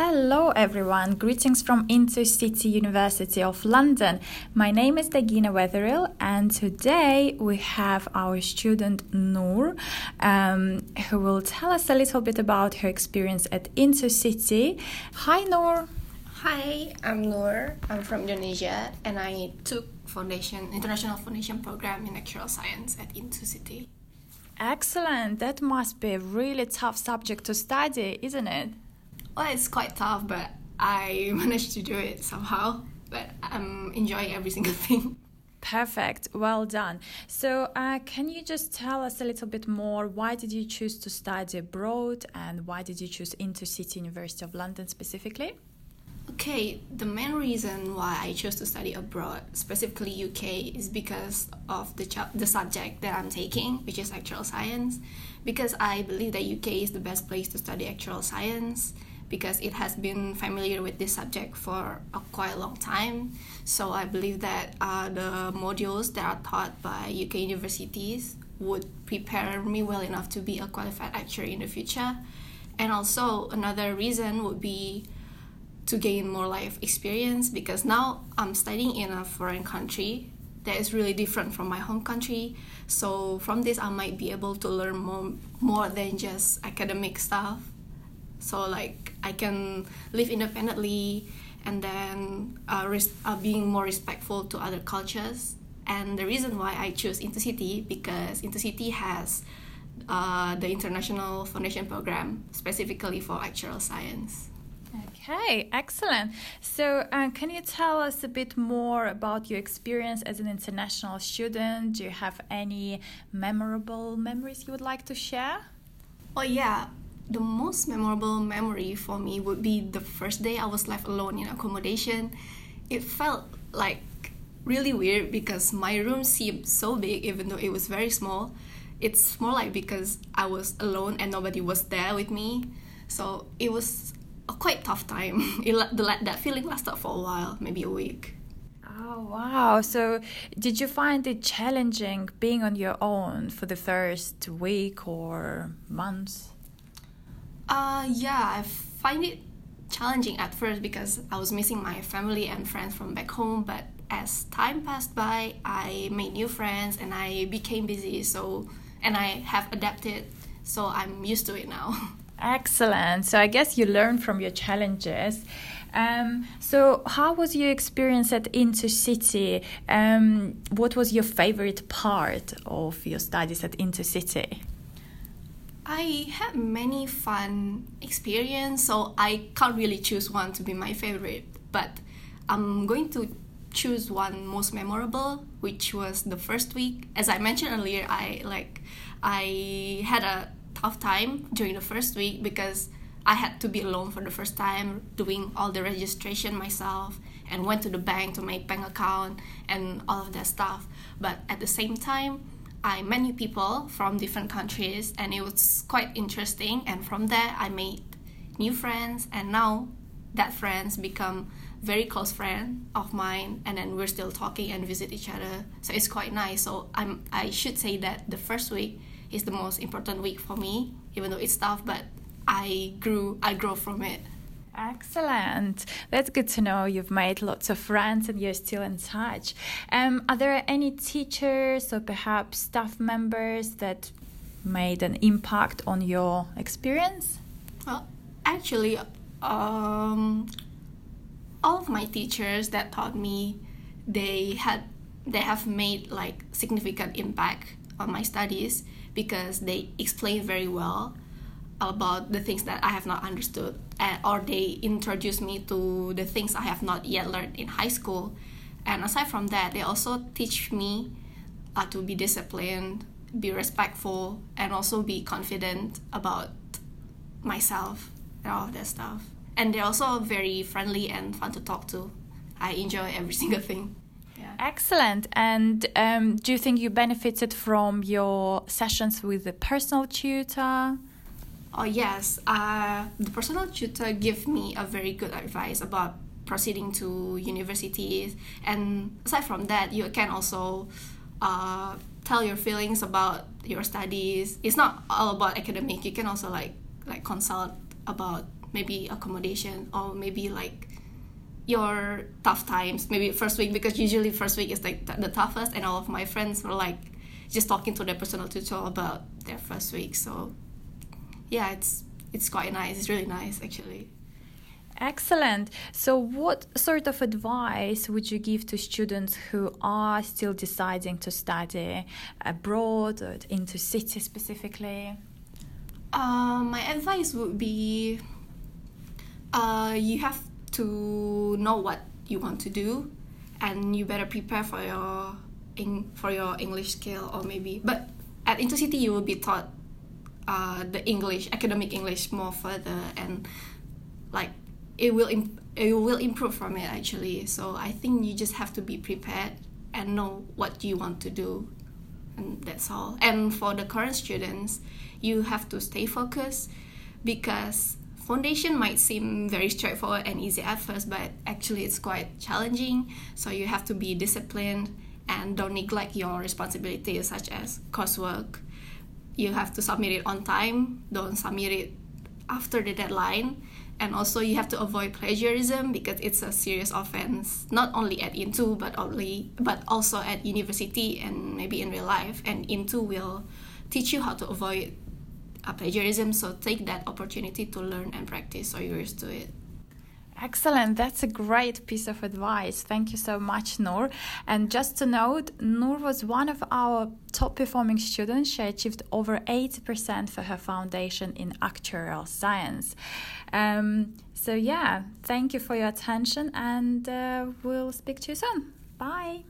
Hello, 0.00 0.50
everyone. 0.50 1.16
Greetings 1.16 1.60
from 1.60 1.84
INTO 1.88 2.22
City 2.22 2.68
University 2.68 3.42
of 3.42 3.64
London. 3.64 4.20
My 4.54 4.70
name 4.70 4.96
is 4.96 5.08
Dagina 5.08 5.50
Wetherill, 5.52 6.14
and 6.20 6.52
today 6.52 7.36
we 7.40 7.56
have 7.56 8.06
our 8.14 8.40
student 8.40 9.12
Nur, 9.12 9.74
um, 10.20 10.86
who 11.10 11.18
will 11.18 11.42
tell 11.42 11.72
us 11.72 11.90
a 11.90 11.96
little 11.96 12.20
bit 12.20 12.38
about 12.38 12.74
her 12.74 12.88
experience 12.88 13.48
at 13.50 13.70
INTO 13.74 14.06
City. 14.06 14.78
Hi, 15.14 15.42
Nur. 15.42 15.88
Hi, 16.44 16.94
I'm 17.02 17.22
Nur. 17.22 17.74
I'm 17.90 18.04
from 18.04 18.20
Indonesia, 18.20 18.92
and 19.04 19.18
I 19.18 19.50
took 19.64 19.86
foundation 20.06 20.72
international 20.72 21.16
foundation 21.16 21.58
program 21.58 22.06
in 22.06 22.14
actuarial 22.14 22.48
science 22.48 22.96
at 23.00 23.16
INTO 23.16 23.44
City. 23.44 23.88
Excellent. 24.60 25.40
That 25.40 25.60
must 25.60 25.98
be 25.98 26.14
a 26.14 26.20
really 26.20 26.66
tough 26.66 26.96
subject 26.96 27.42
to 27.46 27.54
study, 27.54 28.20
isn't 28.22 28.46
it? 28.46 28.70
Well, 29.38 29.52
it's 29.52 29.68
quite 29.68 29.94
tough, 29.94 30.26
but 30.26 30.50
I 30.80 31.30
managed 31.34 31.70
to 31.74 31.82
do 31.82 31.96
it 31.96 32.24
somehow. 32.24 32.82
But 33.08 33.30
I'm 33.40 33.92
enjoying 33.94 34.34
every 34.34 34.50
single 34.50 34.72
thing. 34.86 35.16
Perfect. 35.60 36.26
Well 36.34 36.66
done. 36.66 36.98
So, 37.28 37.70
uh, 37.76 38.00
can 38.00 38.28
you 38.28 38.42
just 38.42 38.72
tell 38.72 39.00
us 39.00 39.20
a 39.20 39.24
little 39.24 39.46
bit 39.46 39.68
more? 39.68 40.08
Why 40.08 40.34
did 40.34 40.52
you 40.52 40.64
choose 40.64 40.98
to 40.98 41.08
study 41.08 41.58
abroad, 41.58 42.26
and 42.34 42.66
why 42.66 42.82
did 42.82 43.00
you 43.00 43.06
choose 43.06 43.32
INTO 43.34 43.64
City 43.64 44.00
University 44.00 44.44
of 44.44 44.56
London 44.56 44.88
specifically? 44.88 45.52
Okay, 46.30 46.80
the 46.90 47.06
main 47.06 47.32
reason 47.32 47.94
why 47.94 48.18
I 48.20 48.32
chose 48.32 48.56
to 48.56 48.66
study 48.66 48.94
abroad, 48.94 49.42
specifically 49.52 50.12
UK, 50.24 50.76
is 50.76 50.88
because 50.88 51.48
of 51.68 51.94
the 51.96 52.06
ch- 52.06 52.32
the 52.34 52.46
subject 52.46 53.02
that 53.02 53.16
I'm 53.16 53.28
taking, 53.28 53.86
which 53.86 54.00
is 54.00 54.10
actuarial 54.10 54.44
science. 54.44 54.98
Because 55.44 55.76
I 55.78 56.02
believe 56.02 56.32
that 56.32 56.42
UK 56.42 56.82
is 56.82 56.90
the 56.90 57.00
best 57.00 57.28
place 57.28 57.46
to 57.48 57.58
study 57.58 57.84
actuarial 57.86 58.24
science 58.24 58.94
because 59.28 59.60
it 59.60 59.72
has 59.74 59.94
been 59.94 60.34
familiar 60.34 60.82
with 60.82 60.98
this 60.98 61.12
subject 61.14 61.56
for 61.56 62.00
a 62.14 62.20
quite 62.32 62.54
a 62.54 62.58
long 62.58 62.76
time. 62.76 63.32
So 63.64 63.90
I 63.90 64.04
believe 64.04 64.40
that 64.40 64.74
uh, 64.80 65.08
the 65.08 65.52
modules 65.52 66.14
that 66.14 66.24
are 66.24 66.40
taught 66.42 66.80
by 66.82 67.12
UK 67.14 67.34
universities 67.34 68.36
would 68.58 68.86
prepare 69.06 69.62
me 69.62 69.82
well 69.82 70.00
enough 70.00 70.28
to 70.30 70.40
be 70.40 70.58
a 70.58 70.66
qualified 70.66 71.10
actuary 71.14 71.52
in 71.52 71.60
the 71.60 71.66
future. 71.66 72.16
And 72.78 72.92
also 72.92 73.48
another 73.50 73.94
reason 73.94 74.44
would 74.44 74.60
be 74.60 75.06
to 75.86 75.96
gain 75.96 76.28
more 76.28 76.46
life 76.46 76.78
experience 76.82 77.48
because 77.48 77.84
now 77.84 78.24
I'm 78.36 78.54
studying 78.54 78.96
in 78.96 79.10
a 79.10 79.24
foreign 79.24 79.64
country 79.64 80.30
that 80.64 80.76
is 80.76 80.92
really 80.92 81.14
different 81.14 81.54
from 81.54 81.66
my 81.68 81.78
home 81.78 82.02
country. 82.02 82.56
So 82.86 83.38
from 83.38 83.62
this, 83.62 83.78
I 83.78 83.88
might 83.88 84.18
be 84.18 84.30
able 84.30 84.54
to 84.56 84.68
learn 84.68 84.98
more 84.98 85.32
more 85.60 85.88
than 85.88 86.18
just 86.18 86.64
academic 86.64 87.18
stuff. 87.18 87.60
So 88.38 88.68
like 88.68 89.07
I 89.22 89.32
can 89.32 89.86
live 90.12 90.30
independently 90.30 91.28
and 91.64 91.82
then 91.82 92.58
uh, 92.68 92.86
res- 92.88 93.12
uh, 93.24 93.36
being 93.36 93.66
more 93.66 93.84
respectful 93.84 94.44
to 94.44 94.58
other 94.58 94.78
cultures. 94.78 95.56
And 95.86 96.18
the 96.18 96.26
reason 96.26 96.58
why 96.58 96.74
I 96.78 96.90
choose 96.90 97.20
INTO 97.20 97.40
City 97.40 97.84
because 97.88 98.42
INTO 98.42 98.58
City 98.58 98.90
has 98.90 99.42
uh, 100.08 100.54
the 100.56 100.70
International 100.70 101.44
Foundation 101.44 101.86
Program 101.86 102.44
specifically 102.52 103.20
for 103.20 103.38
actuarial 103.38 103.80
science. 103.80 104.48
Okay, 105.08 105.68
excellent. 105.72 106.32
So, 106.60 107.06
uh, 107.12 107.30
can 107.30 107.50
you 107.50 107.60
tell 107.60 108.00
us 108.00 108.24
a 108.24 108.28
bit 108.28 108.56
more 108.56 109.06
about 109.06 109.50
your 109.50 109.58
experience 109.58 110.22
as 110.22 110.40
an 110.40 110.48
international 110.48 111.18
student? 111.18 111.96
Do 111.96 112.04
you 112.04 112.10
have 112.10 112.40
any 112.50 113.00
memorable 113.30 114.16
memories 114.16 114.66
you 114.66 114.72
would 114.72 114.80
like 114.80 115.04
to 115.06 115.14
share? 115.14 115.58
Oh, 116.36 116.42
yeah. 116.42 116.86
The 117.30 117.40
most 117.40 117.88
memorable 117.88 118.40
memory 118.40 118.94
for 118.94 119.18
me 119.18 119.40
would 119.40 119.62
be 119.62 119.80
the 119.80 120.00
first 120.00 120.42
day 120.42 120.56
I 120.58 120.66
was 120.66 120.88
left 120.88 121.06
alone 121.06 121.38
in 121.38 121.48
accommodation. 121.48 122.32
It 122.88 123.02
felt 123.02 123.44
like 123.72 124.00
really 124.64 124.92
weird 124.92 125.30
because 125.30 125.72
my 125.72 125.96
room 125.98 126.24
seemed 126.24 126.66
so 126.66 126.96
big, 126.96 127.24
even 127.24 127.48
though 127.48 127.56
it 127.56 127.70
was 127.70 127.86
very 127.88 128.10
small. 128.10 128.54
It's 129.00 129.40
more 129.40 129.52
like 129.52 129.72
because 129.72 130.18
I 130.34 130.46
was 130.46 130.74
alone 130.80 131.16
and 131.18 131.30
nobody 131.30 131.60
was 131.60 131.84
there 131.84 132.14
with 132.14 132.30
me. 132.30 132.64
So 133.08 133.46
it 133.58 133.72
was 133.72 134.14
a 134.48 134.54
quite 134.54 134.84
tough 134.84 135.06
time. 135.06 135.62
It, 135.64 135.74
that 135.96 136.38
feeling 136.38 136.64
lasted 136.64 136.96
for 136.96 137.12
a 137.16 137.20
while, 137.20 137.56
maybe 137.60 137.82
a 137.82 137.90
week. 137.90 138.34
Oh, 139.00 139.20
wow. 139.30 139.80
So, 139.80 140.20
did 140.58 140.80
you 140.80 140.86
find 140.86 141.26
it 141.26 141.42
challenging 141.42 142.30
being 142.40 142.62
on 142.62 142.74
your 142.74 142.96
own 143.00 143.50
for 143.50 143.66
the 143.66 143.76
first 143.76 144.48
week 144.48 145.06
or 145.06 145.70
months? 145.88 146.50
Uh, 147.68 148.06
yeah, 148.10 148.58
I 148.58 148.62
find 148.62 149.24
it 149.24 149.38
challenging 149.90 150.38
at 150.38 150.54
first 150.54 150.82
because 150.82 151.20
I 151.30 151.38
was 151.38 151.52
missing 151.52 151.82
my 151.82 152.00
family 152.00 152.46
and 152.46 152.68
friends 152.68 152.94
from 152.94 153.14
back 153.14 153.30
home. 153.30 153.64
But 153.64 153.84
as 154.10 154.44
time 154.44 154.82
passed 154.82 155.14
by, 155.14 155.54
I 155.64 156.08
made 156.12 156.32
new 156.32 156.48
friends 156.48 156.98
and 157.00 157.12
I 157.12 157.46
became 157.46 157.86
busy. 157.86 158.22
So, 158.22 158.68
and 159.02 159.16
I 159.16 159.42
have 159.44 159.72
adapted. 159.72 160.24
So 160.64 160.86
I'm 160.86 161.24
used 161.24 161.46
to 161.46 161.54
it 161.54 161.68
now. 161.68 161.96
Excellent. 162.40 163.24
So 163.24 163.38
I 163.38 163.48
guess 163.48 163.76
you 163.76 163.86
learn 163.86 164.18
from 164.18 164.40
your 164.40 164.50
challenges. 164.50 165.44
Um, 165.94 166.46
so, 166.60 167.02
how 167.06 167.32
was 167.32 167.56
your 167.56 167.70
experience 167.70 168.30
at 168.30 168.46
INTO 168.54 168.88
City? 168.88 169.62
Um, 169.88 170.62
what 170.70 170.96
was 170.96 171.14
your 171.14 171.24
favorite 171.24 171.88
part 171.88 172.52
of 172.66 173.06
your 173.06 173.18
studies 173.18 173.64
at 173.64 173.74
INTO 173.78 174.02
City? 174.04 174.62
I 175.90 176.26
had 176.30 176.54
many 176.54 177.06
fun 177.06 177.88
experience, 178.02 178.84
so 178.84 179.14
I 179.16 179.48
can't 179.56 179.74
really 179.74 179.96
choose 179.96 180.30
one 180.30 180.52
to 180.52 180.62
be 180.62 180.74
my 180.74 180.92
favorite. 180.92 181.44
But 181.72 182.00
I'm 182.46 182.86
going 182.86 183.08
to 183.10 183.34
choose 183.72 184.10
one 184.10 184.46
most 184.46 184.74
memorable, 184.74 185.46
which 185.60 185.94
was 185.94 186.24
the 186.24 186.36
first 186.36 186.74
week. 186.74 187.08
As 187.16 187.30
I 187.30 187.38
mentioned 187.38 187.72
earlier, 187.72 188.04
I 188.06 188.42
like 188.44 188.82
I 189.22 190.04
had 190.04 190.22
a 190.24 190.52
tough 190.74 191.00
time 191.00 191.48
during 191.54 191.74
the 191.74 191.80
first 191.80 192.16
week 192.16 192.42
because 192.42 192.90
I 193.24 193.34
had 193.34 193.58
to 193.62 193.68
be 193.68 193.80
alone 193.80 194.10
for 194.10 194.22
the 194.22 194.30
first 194.30 194.58
time, 194.58 195.02
doing 195.16 195.52
all 195.56 195.72
the 195.72 195.82
registration 195.82 196.54
myself, 196.54 197.18
and 197.50 197.64
went 197.64 197.82
to 197.82 197.88
the 197.88 197.98
bank 197.98 198.34
to 198.34 198.42
make 198.42 198.66
bank 198.68 198.86
account 198.86 199.40
and 199.68 200.02
all 200.06 200.20
of 200.20 200.34
that 200.34 200.46
stuff. 200.46 200.86
But 201.18 201.38
at 201.48 201.60
the 201.60 201.66
same 201.66 201.96
time, 201.96 202.44
I 202.84 203.02
met 203.02 203.20
new 203.20 203.32
people 203.32 203.88
from 203.88 204.16
different 204.16 204.50
countries, 204.50 205.12
and 205.18 205.34
it 205.34 205.42
was 205.42 205.84
quite 205.88 206.10
interesting. 206.14 206.82
And 206.86 207.04
from 207.04 207.26
there, 207.26 207.54
I 207.58 207.68
made 207.68 208.02
new 208.58 208.72
friends, 208.72 209.28
and 209.32 209.50
now 209.52 209.88
that 210.34 210.52
friends 210.52 210.96
become 210.96 211.50
very 211.82 212.04
close 212.04 212.32
friend 212.32 212.86
of 212.94 213.14
mine 213.14 213.62
and 213.64 213.78
then 213.78 213.94
we're 213.94 214.08
still 214.08 214.32
talking 214.32 214.72
and 214.72 214.84
visit 214.84 215.12
each 215.12 215.28
other 215.28 215.64
so 215.80 215.92
it's 215.94 216.08
quite 216.08 216.32
nice 216.32 216.62
so 216.62 216.90
i'm 216.92 217.22
i 217.32 217.48
should 217.50 217.78
say 217.78 217.96
that 217.96 218.28
the 218.28 218.36
first 218.36 218.72
week 218.72 219.00
is 219.30 219.44
the 219.44 219.50
most 219.50 219.78
important 219.80 220.22
week 220.22 220.40
for 220.40 220.56
me, 220.56 220.94
even 221.14 221.30
though 221.30 221.36
it's 221.36 221.56
tough, 221.56 221.84
but 221.84 222.02
I 222.46 222.94
grew 222.98 223.38
I 223.42 223.54
grow 223.54 223.74
from 223.74 224.02
it. 224.02 224.20
Excellent. 224.78 225.84
That's 226.10 226.30
good 226.30 226.46
to 226.48 226.60
know. 226.60 226.84
You've 226.84 227.10
made 227.10 227.42
lots 227.42 227.68
of 227.68 227.78
friends 227.78 228.28
and 228.28 228.38
you're 228.40 228.54
still 228.54 228.82
in 228.82 228.96
touch. 228.96 229.54
Um, 229.90 230.24
are 230.28 230.36
there 230.36 230.62
any 230.68 230.92
teachers 230.92 231.92
or 231.92 231.98
perhaps 231.98 232.58
staff 232.58 233.00
members 233.00 233.76
that 233.76 234.12
made 234.64 235.02
an 235.02 235.16
impact 235.16 235.82
on 235.84 236.00
your 236.00 236.46
experience? 236.56 237.38
Well, 237.86 238.06
actually, 238.46 238.98
um, 239.42 240.46
all 241.64 241.78
of 241.78 241.88
my 241.88 242.04
teachers 242.04 242.68
that 242.68 242.92
taught 242.92 243.16
me, 243.16 243.58
they 244.06 244.52
had 244.52 244.84
they 245.26 245.40
have 245.40 245.66
made 245.66 246.10
like 246.10 246.44
significant 246.52 247.16
impact 247.18 247.74
on 248.00 248.10
my 248.10 248.22
studies 248.22 248.84
because 249.12 249.60
they 249.60 249.90
explain 249.98 250.42
very 250.42 250.68
well 250.68 251.16
about 251.80 252.32
the 252.32 252.40
things 252.40 252.62
that 252.64 252.82
I 252.82 252.88
have 252.88 253.06
not 253.06 253.22
understood, 253.24 253.78
or 254.24 254.40
they 254.40 254.78
introduce 254.82 255.40
me 255.40 255.60
to 255.60 256.12
the 256.14 256.24
things 256.24 256.54
I 256.54 256.62
have 256.62 256.82
not 256.82 257.04
yet 257.04 257.30
learned 257.30 257.56
in 257.56 257.68
high 257.68 257.88
school. 257.88 258.34
And 258.86 259.04
aside 259.04 259.28
from 259.28 259.48
that, 259.48 259.72
they 259.72 259.82
also 259.82 260.24
teach 260.34 260.72
me 260.72 261.10
uh, 261.76 261.86
to 261.86 262.02
be 262.02 262.14
disciplined, 262.14 263.04
be 263.38 263.52
respectful, 263.52 264.40
and 264.56 264.72
also 264.72 265.02
be 265.02 265.22
confident 265.22 266.00
about 266.12 266.50
myself 267.42 268.10
and 268.44 268.52
all 268.52 268.64
of 268.64 268.74
that 268.74 268.86
stuff. 268.86 269.24
And 269.56 269.74
they're 269.74 269.84
also 269.84 270.20
very 270.20 270.62
friendly 270.62 271.08
and 271.08 271.34
fun 271.34 271.52
to 271.52 271.60
talk 271.60 271.88
to. 271.88 272.10
I 272.60 272.72
enjoy 272.72 273.12
every 273.16 273.34
single 273.42 273.60
thing. 273.60 273.96
Excellent. 274.58 275.28
And 275.34 275.86
um, 275.94 276.36
do 276.36 276.52
you 276.52 276.58
think 276.58 276.80
you 276.80 276.90
benefited 276.90 277.54
from 277.54 278.02
your 278.02 278.64
sessions 278.66 279.22
with 279.22 279.44
the 279.44 279.52
personal 279.52 280.06
tutor? 280.06 280.98
Oh 281.78 281.84
yes, 281.84 282.40
uh, 282.44 283.06
the 283.20 283.30
personal 283.30 283.68
tutor 283.68 284.12
gave 284.12 284.48
me 284.48 284.74
a 284.76 284.82
very 284.82 285.12
good 285.12 285.32
advice 285.32 285.80
about 285.80 286.16
proceeding 286.44 286.90
to 286.98 287.36
universities, 287.36 288.34
and 288.66 289.16
aside 289.24 289.44
from 289.44 289.66
that, 289.66 289.92
you 289.92 290.10
can 290.10 290.28
also 290.28 290.88
uh, 291.40 291.94
tell 292.24 292.42
your 292.42 292.56
feelings 292.56 293.04
about 293.04 293.46
your 293.64 293.84
studies. 293.84 294.58
It's 294.64 294.76
not 294.76 295.04
all 295.08 295.36
about 295.36 295.56
academic. 295.56 296.04
You 296.04 296.10
can 296.10 296.26
also 296.26 296.50
like 296.50 296.74
like 297.06 297.22
consult 297.22 297.70
about 298.08 298.46
maybe 298.72 299.06
accommodation 299.08 299.88
or 299.94 300.14
maybe 300.14 300.48
like 300.48 300.88
your 301.66 302.24
tough 302.42 302.66
times 302.66 303.08
maybe 303.08 303.30
first 303.30 303.56
week 303.56 303.72
because 303.72 304.00
usually 304.00 304.30
first 304.30 304.56
week 304.56 304.72
is 304.72 304.82
like 304.82 305.06
the 305.06 305.28
toughest 305.28 305.76
and 305.76 305.84
all 305.84 305.98
of 305.98 306.08
my 306.08 306.24
friends 306.24 306.64
were 306.64 306.74
like 306.74 306.98
just 307.48 307.68
talking 307.68 307.94
to 307.94 308.04
their 308.04 308.14
personal 308.14 308.48
tutor 308.48 308.76
about 308.76 309.22
their 309.44 309.58
first 309.58 309.92
week 309.92 310.14
so 310.14 310.52
yeah 311.50 311.72
it's 311.72 312.04
it's 312.32 312.48
quite 312.48 312.72
nice 312.72 312.98
it's 312.98 313.08
really 313.08 313.26
nice 313.26 313.60
actually 313.62 314.08
Excellent. 315.00 315.70
So, 315.92 316.18
what 316.18 316.66
sort 316.76 317.06
of 317.06 317.22
advice 317.22 318.08
would 318.08 318.28
you 318.32 318.40
give 318.40 318.66
to 318.66 318.76
students 318.76 319.36
who 319.36 319.72
are 319.80 320.24
still 320.24 320.52
deciding 320.52 321.18
to 321.18 321.30
study 321.30 322.04
abroad 322.44 323.22
or 323.22 323.36
INTO 323.48 323.78
City 323.78 324.18
specifically? 324.18 325.16
Uh, 326.12 326.64
my 326.64 326.80
advice 326.80 327.32
would 327.32 327.56
be 327.56 328.18
uh, 329.52 329.94
you 329.96 330.18
have 330.18 330.40
to 330.72 331.56
know 331.58 331.76
what 331.76 332.00
you 332.26 332.38
want 332.38 332.60
to 332.62 332.70
do 332.70 333.10
and 333.60 333.94
you 333.94 334.04
better 334.04 334.26
prepare 334.26 334.64
for 334.64 334.82
your 334.82 335.36
in, 335.76 336.10
for 336.14 336.30
your 336.30 336.56
English 336.58 336.92
skill 336.92 337.30
or 337.32 337.42
maybe 337.42 337.80
but 337.84 338.08
at 338.46 338.58
INTO 338.58 338.76
City 338.76 338.96
you 338.96 339.12
will 339.12 339.22
be 339.22 339.36
taught 339.36 339.68
uh, 340.48 340.82
the 340.90 341.04
English 341.06 341.48
academic 341.52 341.92
English 341.92 342.32
more 342.32 342.50
further 342.50 342.98
and 343.18 343.46
like 344.32 344.48
it 344.96 345.14
will 345.14 345.28
imp- 345.28 345.60
it 345.76 345.92
will 345.92 346.16
improve 346.16 346.54
from 346.54 346.76
it 346.76 346.90
actually. 346.90 347.44
So 347.44 347.76
I 347.76 347.92
think 347.92 348.24
you 348.24 348.34
just 348.34 348.54
have 348.54 348.72
to 348.72 348.82
be 348.82 348.96
prepared 348.96 349.52
and 349.92 350.16
know 350.16 350.46
what 350.56 350.82
you 350.82 350.96
want 350.96 351.20
to 351.20 351.30
do 351.30 351.68
and 352.38 352.64
that's 352.64 352.90
all. 352.90 353.18
And 353.20 353.54
for 353.54 353.74
the 353.74 353.84
current 353.84 354.16
students 354.16 354.80
you 355.20 355.42
have 355.42 355.68
to 355.68 355.82
stay 355.82 356.06
focused 356.06 356.70
because 357.22 357.98
foundation 358.16 358.76
might 358.78 358.98
seem 358.98 359.50
very 359.50 359.68
straightforward 359.68 360.22
and 360.26 360.40
easy 360.40 360.62
at 360.62 360.80
first 360.80 361.10
but 361.10 361.30
actually 361.46 361.84
it's 361.84 361.98
quite 361.98 362.40
challenging. 362.40 363.12
So 363.34 363.50
you 363.50 363.66
have 363.66 363.84
to 363.84 363.94
be 363.94 364.14
disciplined 364.14 364.96
and 365.28 365.58
don't 365.58 365.74
neglect 365.74 366.16
your 366.16 366.40
responsibilities 366.40 367.28
such 367.28 367.50
as 367.50 367.80
coursework 367.92 368.60
you 369.38 369.54
have 369.54 369.72
to 369.72 369.80
submit 369.80 370.12
it 370.12 370.22
on 370.26 370.42
time 370.42 371.02
don't 371.12 371.36
submit 371.36 371.72
it 371.72 371.92
after 372.48 372.82
the 372.82 372.94
deadline. 372.94 373.62
And 374.00 374.14
also 374.14 374.40
you 374.40 374.54
have 374.54 374.68
to 374.68 374.80
avoid 374.80 375.12
plagiarism 375.12 375.90
because 375.90 376.20
it's 376.20 376.42
a 376.42 376.52
serious 376.52 376.92
offense 376.92 377.66
not 377.70 377.90
only 377.94 378.22
at 378.22 378.36
INTO 378.36 378.76
but 378.76 378.96
only 378.96 379.50
but 379.58 379.82
also 379.88 380.18
at 380.18 380.46
university 380.46 381.18
and 381.18 381.56
maybe 381.56 381.82
in 381.82 381.90
real 381.90 382.04
life. 382.04 382.42
And 382.46 382.64
INTO 382.70 383.02
will 383.02 383.44
teach 383.90 384.12
you 384.12 384.22
how 384.22 384.34
to 384.34 384.46
avoid 384.46 384.94
plagiarism. 385.76 386.32
So 386.32 386.56
take 386.60 386.86
that 386.86 387.02
opportunity 387.06 387.66
to 387.66 387.80
learn 387.80 388.12
and 388.14 388.26
practice 388.26 388.70
so 388.70 388.78
you're 388.78 389.00
used 389.00 389.18
to 389.20 389.30
it 389.30 389.50
Excellent. 390.40 390.96
That's 390.96 391.22
a 391.22 391.26
great 391.26 391.84
piece 391.86 392.06
of 392.06 392.22
advice. 392.22 392.82
Thank 392.82 393.10
you 393.10 393.16
so 393.16 393.40
much, 393.40 393.80
Nur. 393.80 394.08
And 394.46 394.70
just 394.70 394.96
to 394.98 395.06
note, 395.06 395.50
Nur 395.60 395.98
was 395.98 396.24
one 396.24 396.48
of 396.48 396.62
our 396.70 397.10
top 397.32 397.56
performing 397.56 397.98
students. 397.98 398.50
She 398.50 398.62
achieved 398.62 399.02
over 399.10 399.38
80% 399.48 400.30
for 400.30 400.42
her 400.42 400.56
foundation 400.56 401.32
in 401.34 401.52
actuarial 401.60 402.26
science. 402.28 402.94
Um, 403.52 404.14
so, 404.34 404.54
yeah, 404.54 405.02
thank 405.24 405.54
you 405.54 405.60
for 405.60 405.74
your 405.74 405.88
attention, 405.88 406.52
and 406.54 407.08
uh, 407.08 407.46
we'll 407.64 407.92
speak 407.92 408.20
to 408.20 408.32
you 408.32 408.36
soon. 408.36 408.72
Bye. 408.96 409.42